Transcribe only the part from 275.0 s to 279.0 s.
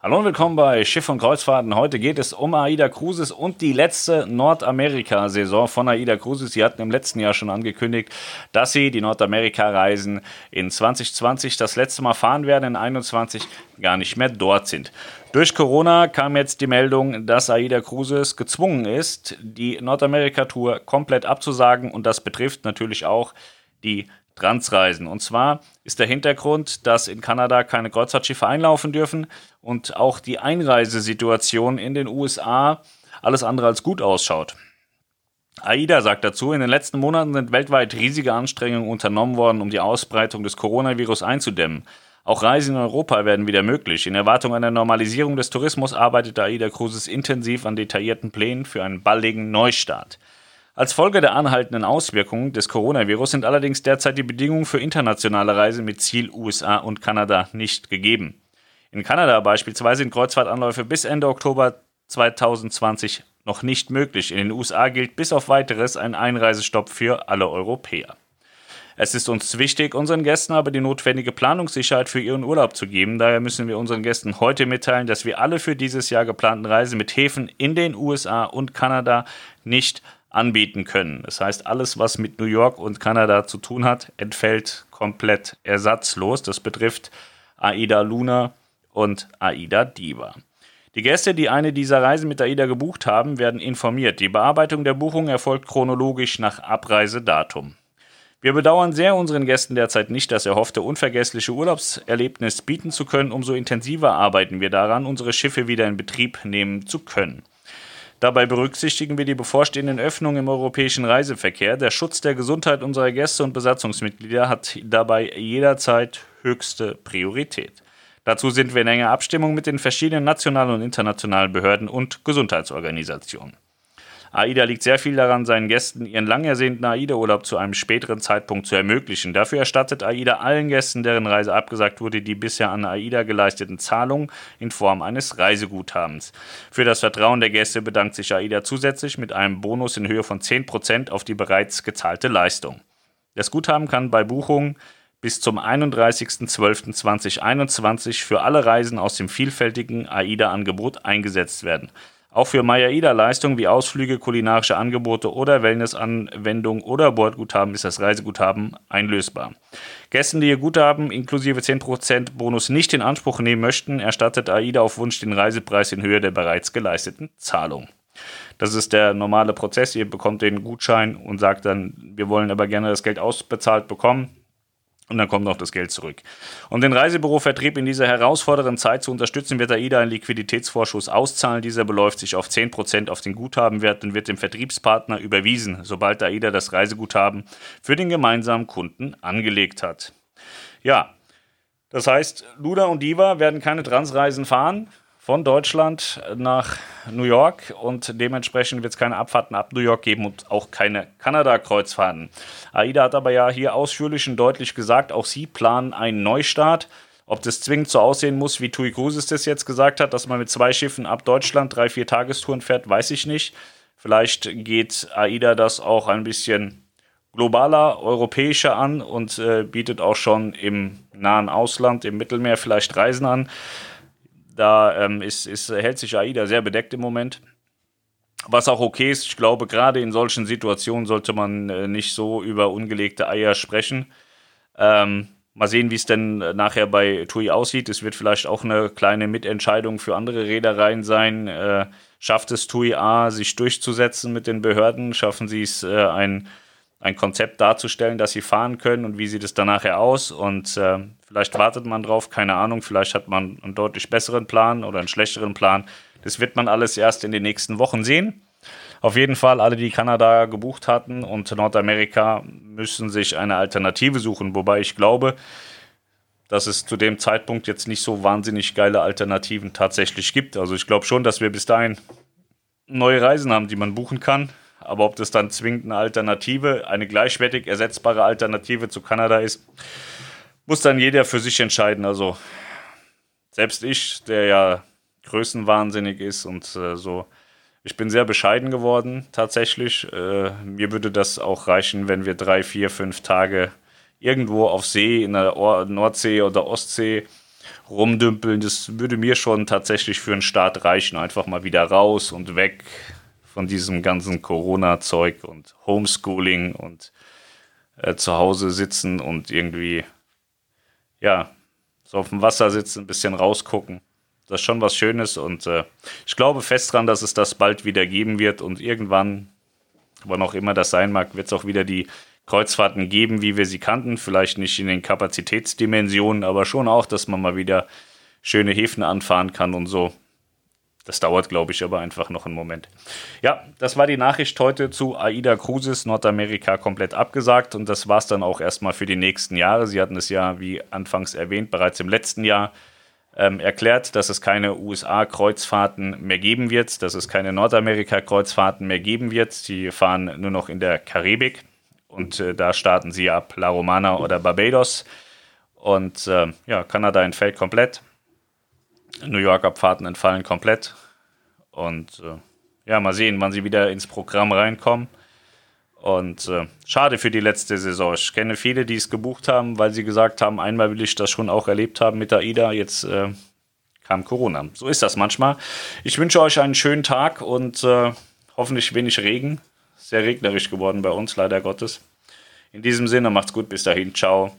ob das dann zwingend eine Alternative, eine gleichwertig ersetzbare Alternative